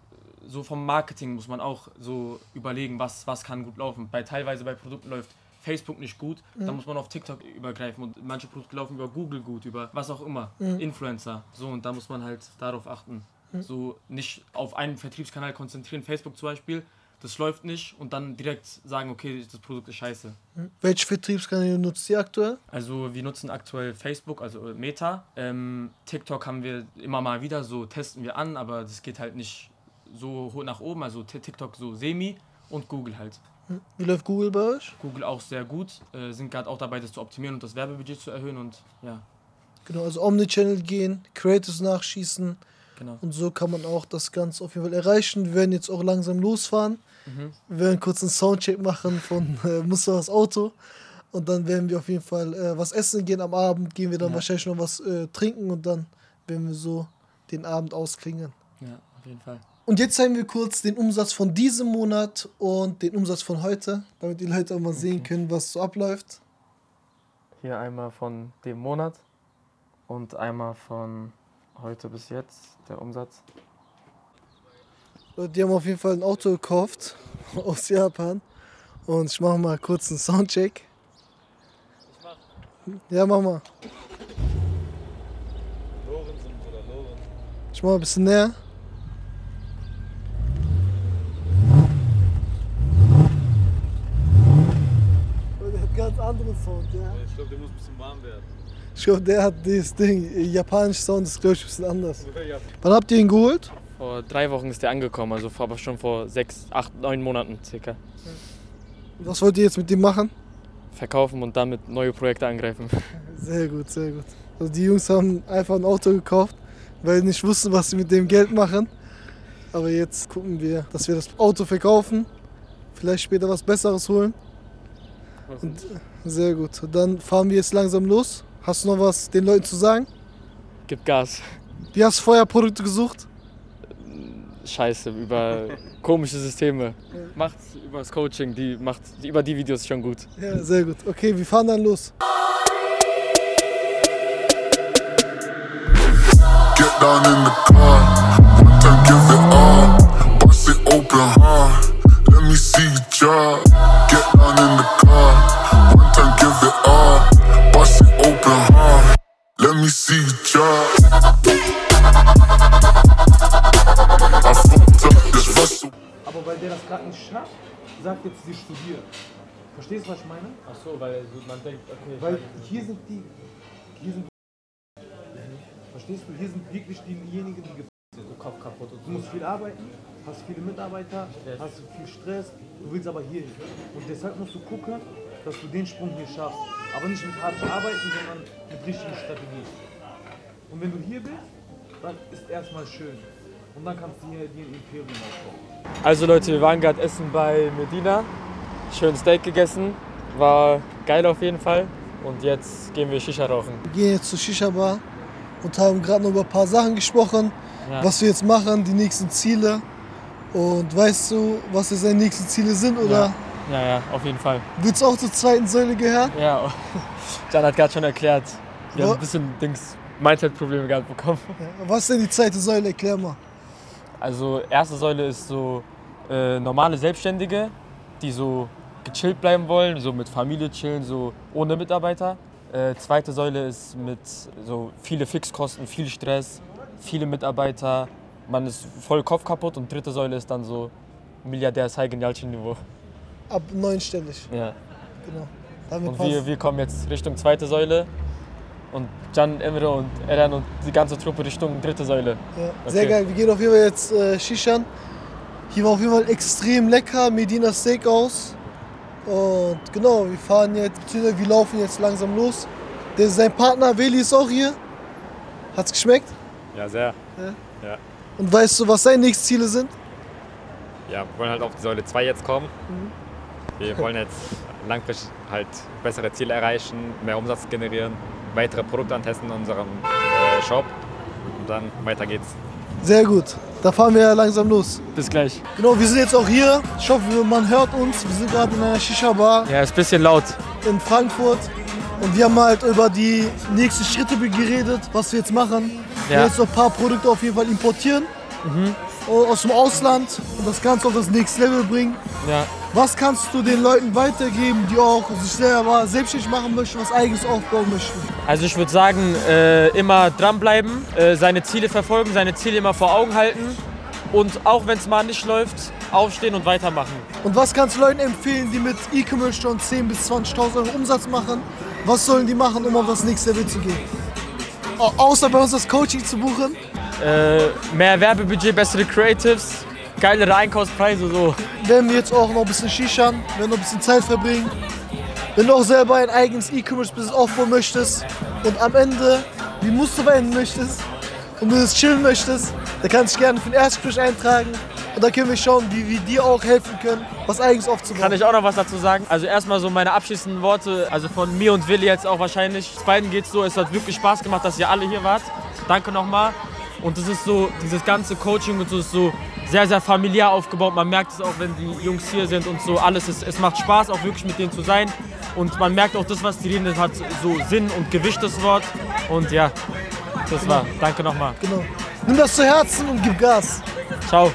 so 0.48 0.64
vom 0.64 0.86
Marketing 0.86 1.36
muss 1.36 1.48
man 1.48 1.60
auch 1.60 1.90
so 2.00 2.40
überlegen, 2.54 3.00
was, 3.00 3.28
was 3.28 3.44
kann 3.44 3.64
gut 3.64 3.78
laufen. 3.78 4.10
Bei 4.10 4.24
teilweise 4.24 4.64
bei 4.64 4.74
Produkten 4.74 5.10
läuft 5.10 5.30
Facebook 5.62 6.00
nicht 6.00 6.18
gut, 6.18 6.42
mhm. 6.56 6.66
dann 6.66 6.76
muss 6.76 6.88
man 6.88 6.98
auf 6.98 7.08
TikTok 7.08 7.44
übergreifen 7.44 8.04
und 8.04 8.26
manche 8.26 8.48
Produkte 8.48 8.76
laufen 8.76 8.96
über 8.96 9.08
Google 9.08 9.42
gut, 9.42 9.66
über 9.66 9.90
was 9.94 10.10
auch 10.10 10.22
immer, 10.22 10.52
mhm. 10.58 10.80
Influencer. 10.80 11.44
So 11.54 11.68
und 11.68 11.86
da 11.86 11.94
muss 11.94 12.10
man 12.10 12.24
halt 12.24 12.50
darauf 12.60 12.88
achten. 12.88 13.24
Mhm. 13.52 13.62
So 13.62 14.00
nicht 14.08 14.44
auf 14.54 14.76
einen 14.76 14.98
Vertriebskanal 14.98 15.54
konzentrieren, 15.54 16.04
Facebook 16.04 16.38
zum 16.38 16.48
Beispiel, 16.48 16.84
das 17.22 17.38
läuft 17.38 17.64
nicht 17.64 17.96
und 18.00 18.14
dann 18.14 18.36
direkt 18.36 18.66
sagen, 18.66 19.12
okay, 19.12 19.46
das 19.50 19.60
Produkt 19.60 19.88
ist 19.90 19.96
scheiße. 19.96 20.34
Mhm. 20.56 20.72
Welche 20.82 21.06
Vertriebskanäle 21.06 21.78
nutzt 21.78 22.10
ihr 22.10 22.20
aktuell? 22.20 22.58
Also 22.68 23.14
wir 23.14 23.24
nutzen 23.24 23.50
aktuell 23.50 23.94
Facebook, 23.94 24.42
also 24.42 24.62
Meta. 24.76 25.24
Ähm, 25.36 25.92
TikTok 26.06 26.46
haben 26.48 26.64
wir 26.64 26.86
immer 26.96 27.22
mal 27.22 27.42
wieder, 27.42 27.64
so 27.64 27.86
testen 27.86 28.24
wir 28.24 28.38
an, 28.38 28.58
aber 28.58 28.82
das 28.82 29.02
geht 29.04 29.20
halt 29.20 29.36
nicht 29.36 29.70
so 30.14 30.52
hoch 30.54 30.64
nach 30.64 30.80
oben, 30.80 31.04
also 31.04 31.24
TikTok 31.24 31.76
so 31.76 31.94
semi 31.94 32.36
und 32.70 32.88
Google 32.88 33.18
halt. 33.18 33.40
Mhm. 33.70 33.82
Wie 33.98 34.04
läuft 34.04 34.26
Google 34.26 34.52
bei 34.52 34.76
euch? 34.76 34.94
Google 35.00 35.24
auch 35.24 35.42
sehr 35.42 35.64
gut, 35.64 36.02
äh, 36.14 36.32
sind 36.32 36.50
gerade 36.50 36.68
auch 36.68 36.78
dabei, 36.78 37.00
das 37.00 37.12
zu 37.14 37.22
optimieren 37.22 37.56
und 37.56 37.64
das 37.64 37.76
Werbebudget 37.76 38.20
zu 38.20 38.32
erhöhen 38.32 38.58
und 38.58 38.82
ja. 39.04 39.22
Genau, 39.86 40.04
also 40.04 40.22
Omnichannel 40.22 40.82
gehen, 40.82 41.24
Creators 41.34 41.82
nachschießen, 41.82 42.58
Genau. 43.02 43.18
Und 43.20 43.32
so 43.32 43.50
kann 43.50 43.72
man 43.72 43.84
auch 43.84 44.06
das 44.06 44.32
Ganze 44.32 44.64
auf 44.64 44.76
jeden 44.76 44.88
Fall 44.88 44.94
erreichen. 44.94 45.46
Wir 45.46 45.56
werden 45.56 45.72
jetzt 45.72 45.90
auch 45.90 46.04
langsam 46.04 46.38
losfahren. 46.38 47.00
Mhm. 47.26 47.52
Wir 47.68 47.80
werden 47.80 48.00
kurz 48.00 48.22
einen 48.22 48.30
Soundcheck 48.30 48.80
machen 48.80 49.20
von 49.20 49.58
äh, 49.64 49.82
Mustafas 49.82 50.30
Auto. 50.30 50.72
Und 51.32 51.50
dann 51.50 51.66
werden 51.66 51.90
wir 51.90 51.98
auf 51.98 52.08
jeden 52.08 52.22
Fall 52.22 52.54
äh, 52.54 52.78
was 52.78 52.92
essen 52.92 53.26
gehen. 53.26 53.42
Am 53.42 53.56
Abend 53.56 53.96
gehen 53.96 54.12
wir 54.12 54.20
dann 54.20 54.30
ja. 54.30 54.36
wahrscheinlich 54.36 54.68
noch 54.68 54.78
was 54.78 55.00
äh, 55.00 55.28
trinken 55.34 55.72
und 55.72 55.84
dann 55.84 56.06
werden 56.46 56.68
wir 56.68 56.76
so 56.76 57.08
den 57.50 57.66
Abend 57.66 57.92
ausklingen. 57.92 58.54
Ja, 58.82 59.00
auf 59.18 59.26
jeden 59.26 59.40
Fall. 59.40 59.60
Und 59.86 60.00
jetzt 60.00 60.16
zeigen 60.16 60.36
wir 60.36 60.46
kurz 60.46 60.84
den 60.84 60.96
Umsatz 60.96 61.34
von 61.34 61.56
diesem 61.56 61.88
Monat 61.88 62.48
und 62.60 63.02
den 63.02 63.16
Umsatz 63.16 63.42
von 63.42 63.64
heute, 63.64 64.04
damit 64.20 64.40
die 64.40 64.46
Leute 64.46 64.76
auch 64.76 64.80
mal 64.80 64.90
okay. 64.90 65.00
sehen 65.00 65.24
können, 65.24 65.50
was 65.50 65.72
so 65.72 65.82
abläuft. 65.82 66.40
Hier 67.64 67.80
einmal 67.80 68.12
von 68.12 68.54
dem 68.64 68.78
Monat 68.78 69.16
und 70.08 70.36
einmal 70.36 70.76
von 70.76 71.34
heute 71.82 72.10
bis 72.10 72.30
jetzt, 72.30 72.78
der 72.90 73.02
Umsatz? 73.02 73.42
Die 75.38 75.64
haben 75.64 75.72
auf 75.72 75.86
jeden 75.86 75.98
Fall 75.98 76.14
ein 76.14 76.24
Auto 76.24 76.52
gekauft 76.52 77.16
aus 77.56 77.90
Japan. 77.90 78.42
Und 79.08 79.32
ich 79.32 79.42
mache 79.42 79.58
mal 79.58 79.78
kurz 79.78 80.12
einen 80.12 80.20
Soundcheck. 80.20 80.84
Ich 82.00 82.24
mach. 82.24 82.38
Ja, 83.10 83.26
mach 83.26 83.42
mal. 83.42 83.62
Lorenzen 86.08 86.52
oder 86.70 86.82
Lorenzen. 86.88 87.24
Ich 87.74 87.82
mach 87.82 87.90
mal 87.90 87.96
ein 87.96 88.00
bisschen 88.02 88.24
näher. 88.26 88.54
Der 95.74 95.82
hat 95.82 95.96
ganz 95.96 96.20
anderen 96.20 96.56
Sound, 96.64 96.94
ja. 96.94 97.14
Ich 97.26 97.36
glaube, 97.36 97.50
der 97.50 97.60
muss 97.60 97.70
ein 97.70 97.76
bisschen 97.76 98.00
warm 98.00 98.22
werden. 98.24 98.61
Ich 98.96 99.06
glaube, 99.06 99.22
der 99.22 99.44
hat 99.44 99.54
dieses 99.66 99.94
Ding. 99.96 100.30
Japanisch 100.52 101.00
Sound 101.00 101.26
ist, 101.26 101.40
glaube 101.40 101.56
ich, 101.56 101.64
ein 101.64 101.68
bisschen 101.68 101.86
anders. 101.86 102.26
Wann 102.82 102.94
habt 102.94 103.12
ihr 103.12 103.18
ihn 103.18 103.28
geholt? 103.28 103.72
Vor 103.98 104.24
drei 104.24 104.50
Wochen 104.50 104.68
ist 104.68 104.82
der 104.82 104.90
angekommen, 104.90 105.34
also 105.34 105.52
aber 105.60 105.78
schon 105.78 105.98
vor 105.98 106.28
sechs, 106.28 106.66
acht, 106.72 106.92
neun 107.00 107.22
Monaten 107.22 107.60
circa. 107.64 107.96
Was 109.20 109.42
wollt 109.42 109.58
ihr 109.58 109.66
jetzt 109.66 109.78
mit 109.78 109.90
dem 109.90 110.02
machen? 110.02 110.30
Verkaufen 110.94 111.42
und 111.44 111.56
damit 111.56 111.88
neue 111.88 112.12
Projekte 112.12 112.48
angreifen. 112.48 112.90
Sehr 113.38 113.68
gut, 113.68 113.90
sehr 113.90 114.12
gut. 114.12 114.26
Also 114.60 114.72
die 114.72 114.84
Jungs 114.84 115.10
haben 115.10 115.42
einfach 115.48 115.76
ein 115.76 115.86
Auto 115.86 116.12
gekauft, 116.12 116.56
weil 117.02 117.22
sie 117.22 117.26
nicht 117.26 117.44
wussten, 117.44 117.72
was 117.72 117.90
sie 117.90 117.96
mit 117.96 118.12
dem 118.12 118.28
Geld 118.28 118.52
machen. 118.52 118.88
Aber 119.74 119.90
jetzt 119.90 120.30
gucken 120.30 120.60
wir, 120.60 120.86
dass 120.92 121.08
wir 121.08 121.16
das 121.16 121.30
Auto 121.38 121.66
verkaufen. 121.66 122.26
Vielleicht 122.94 123.24
später 123.24 123.50
was 123.50 123.64
Besseres 123.64 124.08
holen. 124.10 124.34
Und, 125.62 125.86
sehr 126.24 126.54
gut. 126.54 126.82
Dann 126.92 127.20
fahren 127.20 127.50
wir 127.50 127.58
jetzt 127.58 127.74
langsam 127.74 128.06
los. 128.06 128.44
Hast 128.64 128.84
du 128.84 128.90
noch 128.90 129.00
was 129.00 129.30
den 129.30 129.44
Leuten 129.46 129.64
zu 129.64 129.76
sagen? 129.76 130.06
Gib 130.88 131.04
Gas. 131.06 131.42
Wie 131.94 132.04
hast 132.06 132.20
du 132.20 132.24
vorher 132.24 132.46
Produkte 132.46 132.84
gesucht? 132.84 133.28
Scheiße, 134.66 135.10
über 135.10 135.70
komische 136.02 136.38
Systeme. 136.38 136.94
Macht 137.36 137.56
über 137.84 138.00
das 138.00 138.12
Coaching, 138.12 138.54
die 138.54 138.78
macht 138.78 139.02
über 139.24 139.42
die 139.42 139.56
Videos 139.56 139.86
schon 139.88 140.02
gut. 140.02 140.28
Ja, 140.40 140.58
sehr 140.60 140.84
gut. 140.84 140.98
Okay, 141.08 141.36
wir 141.36 141.46
fahren 141.46 141.68
dann 141.68 141.84
los. 141.84 142.14
Get 146.78 146.92
down 147.00 147.26
in 147.26 147.44
the 147.46 147.52
car, 147.74 148.40
one 148.62 148.80
time 148.80 149.04
give 149.06 149.34
it 149.34 149.54
all. 149.54 150.38
Bust 150.40 150.70
it 150.70 150.78
open 150.94 151.20
hard, 151.42 151.86
let 152.32 152.44
me 152.44 152.56
see 152.56 152.84
you 152.84 153.00
drop. 153.10 153.64
Get 154.08 154.24
down 154.36 154.58
in 154.60 154.78
the 154.78 154.86
car, 155.04 155.96
one 155.96 156.12
time 156.14 156.36
give 156.38 156.68
it 156.68 156.74
all. 156.86 157.31
Open 158.22 158.62
hard, 158.78 159.18
let 159.60 159.76
me 159.78 159.88
see 159.88 160.16
you 160.16 160.30
drop. 160.46 161.92
I 164.44 164.54
fucked 164.54 165.06
up 165.06 165.34
this 165.34 165.48
Russell. 165.58 165.92
Aber 166.26 166.46
weil 166.46 166.58
der 166.58 166.70
das 166.70 166.86
gerade 166.88 167.06
nicht 167.06 167.20
schafft, 167.30 167.52
sagt 168.04 168.26
jetzt, 168.26 168.46
sie 168.46 168.54
studiert. 168.54 169.04
Verstehst 169.74 170.06
du, 170.06 170.12
was 170.12 170.20
ich 170.20 170.26
meine? 170.26 170.50
Ach 170.70 170.76
so, 170.84 171.00
weil 171.00 171.26
man 171.48 171.64
denkt, 171.64 171.82
okay. 171.90 172.18
Weil 172.20 172.38
hier 172.70 172.84
sind 172.84 173.00
die, 173.10 173.24
hier 174.04 174.14
sind 174.14 174.28
Verstehst 175.92 176.24
du, 176.28 176.34
hier 176.38 176.50
sind 176.50 176.72
wirklich 176.72 177.00
diejenigen, 177.02 177.64
die 177.64 177.70
gefragt 177.70 177.90
sind. 178.14 178.28
so 178.28 178.34
Kopf 178.36 178.60
kaputt 178.62 178.92
und 178.92 179.06
Du 179.06 179.12
musst 179.12 179.30
viel 179.30 179.44
arbeiten, 179.44 179.90
hast 180.28 180.42
viele 180.46 180.62
Mitarbeiter, 180.62 181.28
hast 181.58 181.82
viel 181.98 182.08
Stress, 182.08 182.52
du 182.84 182.92
willst 182.92 183.08
aber 183.08 183.22
hier 183.22 183.42
hin. 183.42 183.56
Und 183.96 184.04
deshalb 184.08 184.38
musst 184.40 184.54
du 184.54 184.60
gucken, 184.60 185.02
dass 185.46 185.56
du 185.60 185.68
den 185.68 185.86
Sprung 185.86 186.10
hier 186.18 186.28
schaffst. 186.28 186.58
Aber 186.96 187.08
nicht 187.08 187.26
mit 187.26 187.36
hartem 187.42 187.70
Arbeiten, 187.72 187.98
sondern 188.18 188.44
mit 188.70 188.88
richtigen 188.88 189.14
Strategien. 189.14 189.66
Und 190.72 190.82
wenn 190.82 190.92
du 190.92 190.98
hier 191.08 191.22
bist, 191.22 191.34
dann 192.02 192.16
ist 192.32 192.50
erstmal 192.50 192.86
schön. 192.86 193.18
Und 193.76 193.86
dann 193.86 193.98
kannst 194.00 194.22
du 194.22 194.28
hier 194.30 194.48
dir 194.50 194.66
ein 194.66 194.74
Imperium 194.74 195.08
aufbauen. 195.08 196.04
Also 196.04 196.26
Leute, 196.26 196.52
wir 196.52 196.62
waren 196.62 196.80
gerade 196.82 197.02
essen 197.02 197.30
bei 197.32 197.72
Medina. 197.78 198.24
Schön 198.92 199.16
Steak 199.16 199.44
gegessen. 199.44 199.94
War 200.38 200.82
geil 201.06 201.26
auf 201.26 201.42
jeden 201.42 201.60
Fall. 201.60 201.88
Und 202.24 202.44
jetzt 202.44 202.94
gehen 202.94 203.10
wir 203.10 203.20
Shisha 203.20 203.46
rauchen. 203.46 203.74
Wir 203.84 203.92
gehen 204.04 204.12
jetzt 204.14 204.30
zur 204.30 204.38
Shisha-Bar 204.38 205.00
und 205.64 205.78
haben 205.78 206.02
gerade 206.02 206.24
noch 206.24 206.30
über 206.32 206.42
ein 206.42 206.50
paar 206.50 206.68
Sachen 206.68 206.96
gesprochen, 206.96 207.52
Ja. 207.90 208.04
was 208.04 208.22
wir 208.22 208.28
jetzt 208.28 208.44
machen, 208.44 208.84
die 208.84 208.94
nächsten 208.94 209.30
Ziele. 209.30 209.82
Und 210.54 210.96
weißt 210.96 211.32
du, 211.32 211.60
was 211.72 211.90
jetzt 211.92 212.04
deine 212.04 212.16
nächsten 212.16 212.48
Ziele 212.48 212.74
sind? 212.76 212.98
Oder 213.00 213.26
Ja, 213.28 213.34
ja, 213.72 214.02
auf 214.12 214.26
jeden 214.26 214.38
Fall. 214.38 214.60
willst 214.82 215.02
du 215.02 215.06
auch 215.06 215.18
zur 215.18 215.32
zweiten 215.32 215.68
Säule 215.68 215.96
gehören? 215.96 216.32
Ja, 216.40 216.72
Jan 217.52 217.64
hat 217.64 217.76
gerade 217.76 217.94
schon 217.94 218.04
erklärt. 218.04 218.44
Wir 218.96 219.06
haben 219.06 219.14
ein 219.14 219.20
bisschen 219.20 219.54
Dings, 219.62 219.96
Mindset-Probleme 220.20 220.88
gerade 220.88 221.06
bekommen. 221.06 221.40
Ja. 221.60 221.66
Was 221.88 222.00
ist 222.00 222.10
denn 222.10 222.20
die 222.20 222.30
zweite 222.30 222.58
Säule? 222.58 222.88
Erklär 222.90 223.18
mal. 223.18 223.36
Also 224.20 224.62
erste 224.70 224.96
Säule 224.96 225.28
ist 225.28 225.48
so 225.48 225.84
äh, 226.30 226.60
normale 226.60 226.98
Selbstständige, 226.98 227.70
die 228.22 228.32
so 228.32 228.68
gechillt 229.04 229.40
bleiben 229.42 229.68
wollen, 229.68 230.00
so 230.00 230.14
mit 230.14 230.30
Familie 230.30 230.70
chillen, 230.70 231.04
so 231.04 231.34
ohne 231.54 231.76
Mitarbeiter. 231.76 232.38
Äh, 232.72 232.96
zweite 232.96 233.32
Säule 233.32 233.68
ist 233.68 233.98
mit 233.98 234.20
so 234.66 234.92
viele 235.02 235.26
Fixkosten, 235.26 235.88
viel 235.88 236.08
Stress, 236.08 236.62
viele 237.00 237.26
Mitarbeiter, 237.26 238.08
man 238.48 238.68
ist 238.68 238.86
voll 239.00 239.24
Kopf 239.24 239.44
kaputt 239.44 239.78
und 239.78 239.92
dritte 239.92 240.12
Säule 240.12 240.36
ist 240.36 240.50
dann 240.50 240.64
so 240.64 240.92
Milliardär 241.44 241.88
Niveau. 242.44 242.76
Ab 243.52 243.62
neunstellig. 243.74 244.48
Ja. 244.52 244.74
Genau. 245.26 245.48
Damit 245.90 246.10
Und 246.10 246.20
wir, 246.20 246.46
wir 246.46 246.58
kommen 246.58 246.80
jetzt 246.80 247.10
Richtung 247.10 247.36
zweite 247.36 247.68
Säule 247.68 248.06
und 248.94 249.08
Can, 249.36 249.60
Emre 249.62 249.90
und 249.90 250.10
Eren 250.28 250.54
und 250.54 250.64
die 250.86 250.92
ganze 250.92 251.18
Truppe 251.18 251.44
Richtung 251.46 251.82
dritte 251.82 252.06
Säule. 252.06 252.38
Ja, 252.58 252.90
sehr 252.90 253.02
Okay. 253.04 253.10
geil. 253.12 253.28
Wir 253.28 253.36
gehen 253.36 253.50
auf 253.50 253.60
jeden 253.60 253.72
Fall 253.74 253.84
jetzt 253.84 254.12
äh, 254.14 254.40
Shishan. 254.40 254.86
Hier 255.72 255.84
war 255.84 255.92
auf 255.92 256.00
jeden 256.00 256.12
Fall 256.12 256.30
extrem 256.30 256.88
lecker. 256.90 257.30
Medina 257.30 257.72
Steakhouse. 257.74 258.56
Und 259.26 259.80
genau, 259.94 260.26
wir 260.30 260.38
fahren 260.38 260.76
jetzt, 260.76 261.00
beziehungsweise 261.02 261.38
wir 261.38 261.48
laufen 261.48 261.80
jetzt 261.80 262.00
langsam 262.00 262.36
los. 262.36 262.68
Der, 263.18 263.30
sein 263.30 263.52
Partner 263.52 263.96
Veli 263.98 264.20
ist 264.22 264.34
auch 264.34 264.50
hier. 264.50 264.74
Hat's 265.76 265.92
geschmeckt? 265.92 266.28
Ja, 266.78 266.88
sehr. 266.90 267.14
Und 268.38 268.52
weißt 268.52 268.80
du, 268.80 268.88
was 268.88 269.04
seine 269.04 269.20
nächsten 269.20 269.44
Ziele 269.46 269.68
sind? 269.68 269.90
Ja, 271.10 271.20
wir 271.20 271.28
wollen 271.40 271.50
halt 271.50 271.62
auf 271.62 271.76
die 271.76 271.82
Säule 271.82 272.04
2 272.04 272.26
jetzt 272.26 272.44
kommen. 272.44 272.68
Wir 273.82 273.98
wollen 273.98 274.16
jetzt 274.16 274.36
langfristig 274.88 275.30
halt 275.52 275.68
bessere 276.04 276.32
Ziele 276.32 276.54
erreichen, 276.54 277.14
mehr 277.26 277.38
Umsatz 277.38 277.68
generieren, 277.70 278.14
weitere 278.56 278.84
Produkte 278.84 279.16
antesten 279.16 279.48
in 279.50 279.56
unserem 279.56 279.88
äh, 280.04 280.62
Shop 280.68 280.86
und 281.60 281.70
dann 281.70 281.84
weiter 282.04 282.26
geht's. 282.26 282.48
Sehr 283.04 283.24
gut. 283.24 283.56
Da 283.82 283.92
fahren 283.92 284.14
wir 284.14 284.36
langsam 284.36 284.70
los. 284.70 285.02
Bis 285.16 285.28
gleich. 285.30 285.60
Genau, 285.78 285.98
wir 286.00 286.06
sind 286.08 286.20
jetzt 286.20 286.36
auch 286.36 286.48
hier. 286.48 286.82
Ich 287.00 287.10
hoffe, 287.10 287.24
man 287.44 287.68
hört 287.68 287.92
uns. 287.96 288.24
Wir 288.28 288.36
sind 288.36 288.52
gerade 288.52 288.76
in 288.76 288.84
einer 288.84 289.00
Shisha-Bar 289.00 289.68
Ja, 289.72 289.82
ist 289.82 289.94
ein 289.94 289.96
bisschen 289.96 290.22
laut. 290.22 290.44
in 290.88 291.00
Frankfurt. 291.00 291.58
Und 292.22 292.38
wir 292.38 292.46
haben 292.46 292.60
halt 292.60 292.84
über 292.84 293.10
die 293.10 293.48
nächsten 293.76 294.04
Schritte 294.04 294.38
geredet, 294.38 295.02
was 295.14 295.32
wir 295.32 295.40
jetzt 295.40 295.52
machen. 295.52 296.00
Wir 296.28 296.38
Ja. 296.38 296.46
jetzt 296.46 296.60
noch 296.60 296.68
ein 296.68 296.72
paar 296.74 296.92
Produkte 296.92 297.28
auf 297.30 297.42
jeden 297.42 297.56
Fall 297.56 297.66
importieren. 297.68 298.24
Aus 299.28 299.64
dem 299.64 299.72
Ausland 299.72 300.40
und 300.60 300.68
das 300.68 300.80
Ganze 300.82 301.08
auf 301.08 301.16
das 301.16 301.30
nächste 301.32 301.62
Level 301.62 301.84
bringen. 301.84 302.16
Ja. 302.48 302.66
Was 302.94 303.16
kannst 303.16 303.54
du 303.54 303.62
den 303.62 303.82
Leuten 303.82 304.14
weitergeben, 304.14 304.86
die 304.92 304.98
auch 304.98 305.24
sich 305.42 305.52
selber 305.54 306.06
selbstständig 306.06 306.50
machen 306.50 306.76
möchten, 306.76 307.00
was 307.00 307.12
eigenes 307.14 307.46
aufbauen 307.46 307.90
möchten? 307.90 308.20
Also 308.48 308.66
ich 308.66 308.76
würde 308.76 308.92
sagen, 308.92 309.34
äh, 309.48 309.88
immer 309.98 310.30
dranbleiben, 310.30 311.06
äh, 311.16 311.36
seine 311.38 311.64
Ziele 311.64 311.88
verfolgen, 311.88 312.32
seine 312.34 312.54
Ziele 312.54 312.78
immer 312.78 312.94
vor 312.94 313.14
Augen 313.16 313.34
halten 313.34 313.78
und 314.34 314.52
auch 314.66 314.86
wenn 314.88 314.98
es 314.98 315.08
mal 315.08 315.24
nicht 315.24 315.46
läuft, 315.46 315.76
aufstehen 316.12 316.54
und 316.54 316.66
weitermachen. 316.66 317.14
Und 317.46 317.56
was 317.56 317.74
kannst 317.74 317.96
du 317.96 318.02
Leuten 318.02 318.20
empfehlen, 318.20 318.70
die 318.74 318.80
mit 318.80 318.98
E-Commerce 319.14 319.62
schon 319.62 319.80
10.000 319.80 320.04
bis 320.10 320.30
20.000 320.30 320.76
Euro 320.76 320.90
Umsatz 320.94 321.28
machen? 321.28 321.62
Was 322.06 322.26
sollen 322.26 322.46
die 322.46 322.56
machen, 322.56 322.84
um 322.86 322.94
auf 322.98 323.08
das 323.08 323.24
nächste 323.24 323.52
Level 323.52 323.68
zu 323.68 323.80
gehen? 323.80 323.98
Au- 324.98 325.14
Außer 325.16 325.50
bei 325.50 325.60
uns 325.60 325.72
das 325.72 325.88
Coaching 325.88 326.26
zu 326.26 326.36
buchen. 326.36 326.76
Äh, 327.24 327.68
mehr 327.96 328.20
Werbebudget, 328.20 328.76
bessere 328.76 329.06
Creatives, 329.06 329.86
geilere 330.22 330.56
Einkaufspreise, 330.56 331.28
so. 331.28 331.56
werden 331.86 332.10
wir 332.10 332.18
jetzt 332.18 332.32
auch 332.32 332.48
noch 332.54 332.62
ein 332.62 332.68
bisschen 332.68 332.90
Shishan, 332.90 333.44
werden 333.58 333.72
noch 333.72 333.78
ein 333.78 333.84
bisschen 333.84 334.02
Zeit 334.02 334.24
verbringen. 334.24 334.70
Wenn 335.56 335.68
du 335.68 335.74
auch 335.74 335.84
selber 335.84 336.16
ein 336.16 336.30
eigenes 336.30 336.72
E-Commerce-Business 336.72 337.34
aufbauen 337.34 337.70
möchtest 337.72 338.26
und 338.64 338.80
am 338.80 338.96
Ende 338.96 339.44
wie 339.82 339.92
Muster 339.92 340.26
werden 340.26 340.52
möchtest 340.52 341.02
und 341.60 341.70
du 341.70 341.76
das 341.76 341.94
chillen 341.96 342.22
möchtest, 342.22 342.74
dann 343.02 343.10
kannst 343.10 343.36
du 343.36 343.40
dich 343.40 343.46
gerne 343.48 343.60
für 343.60 343.70
ein 343.70 343.74
Erstgespräch 343.74 344.22
eintragen 344.22 344.70
und 345.16 345.24
dann 345.24 345.32
können 345.32 345.50
wir 345.50 345.58
schauen, 345.58 345.86
wie 345.92 346.08
wir 346.08 346.20
dir 346.20 346.46
auch 346.46 346.64
helfen 346.64 346.98
können, 347.02 347.26
was 347.48 347.60
eigenes 347.60 347.90
aufzubauen. 347.90 348.22
Kann 348.22 348.32
ich 348.32 348.44
auch 348.44 348.54
noch 348.54 348.64
was 348.64 348.76
dazu 348.76 348.98
sagen? 348.98 349.26
Also 349.28 349.48
erstmal 349.48 349.80
so 349.80 349.90
meine 349.90 350.14
abschließenden 350.14 350.62
Worte, 350.62 351.08
also 351.12 351.28
von 351.28 351.58
mir 351.58 351.74
und 351.74 351.88
Willi 351.88 352.06
jetzt 352.06 352.26
auch 352.26 352.40
wahrscheinlich. 352.40 352.94
Uns 352.96 353.04
beiden 353.04 353.30
geht's 353.30 353.52
so, 353.52 353.64
es 353.64 353.76
hat 353.76 353.92
wirklich 353.92 354.16
Spaß 354.16 354.44
gemacht, 354.44 354.64
dass 354.64 354.80
ihr 354.80 354.90
alle 354.90 355.10
hier 355.10 355.24
wart. 355.24 355.42
Danke 355.88 356.12
nochmal. 356.12 356.54
Und 357.02 357.18
es 357.18 357.28
ist 357.28 357.44
so, 357.44 357.70
dieses 357.82 358.06
ganze 358.06 358.36
Coaching 358.36 358.80
und 358.80 358.90
so 358.90 359.00
ist 359.00 359.12
so 359.12 359.34
sehr, 359.72 359.88
sehr 359.88 360.02
familiär 360.02 360.50
aufgebaut. 360.52 360.94
Man 360.94 361.10
merkt 361.10 361.32
es 361.32 361.42
auch, 361.42 361.54
wenn 361.58 361.74
die 361.78 362.06
Jungs 362.06 362.30
hier 362.30 362.46
sind 362.46 362.68
und 362.68 362.82
so 362.82 363.00
alles. 363.00 363.30
Ist, 363.30 363.44
es 363.44 363.58
macht 363.58 363.78
Spaß, 363.78 364.10
auch 364.10 364.22
wirklich 364.24 364.46
mit 364.46 364.60
denen 364.60 364.72
zu 364.72 364.82
sein. 364.82 365.12
Und 365.56 365.80
man 365.80 365.96
merkt 365.96 366.16
auch, 366.16 366.26
das, 366.26 366.44
was 366.44 366.60
die 366.60 366.70
reden, 366.74 366.96
hat 366.98 367.12
so 367.42 367.58
Sinn 367.70 367.90
und 367.98 368.12
Gewicht, 368.12 368.44
das 368.44 368.62
Wort. 368.62 368.84
Und 369.30 369.52
ja, 369.52 369.72
das 370.50 370.68
war. 370.68 370.86
Danke 371.00 371.24
nochmal. 371.24 371.54
Genau. 371.62 371.84
Nimm 372.28 372.38
das 372.38 372.56
zu 372.56 372.64
Herzen 372.64 373.10
und 373.10 373.24
gib 373.24 373.40
Gas. 373.40 373.82
Ciao. 374.28 374.52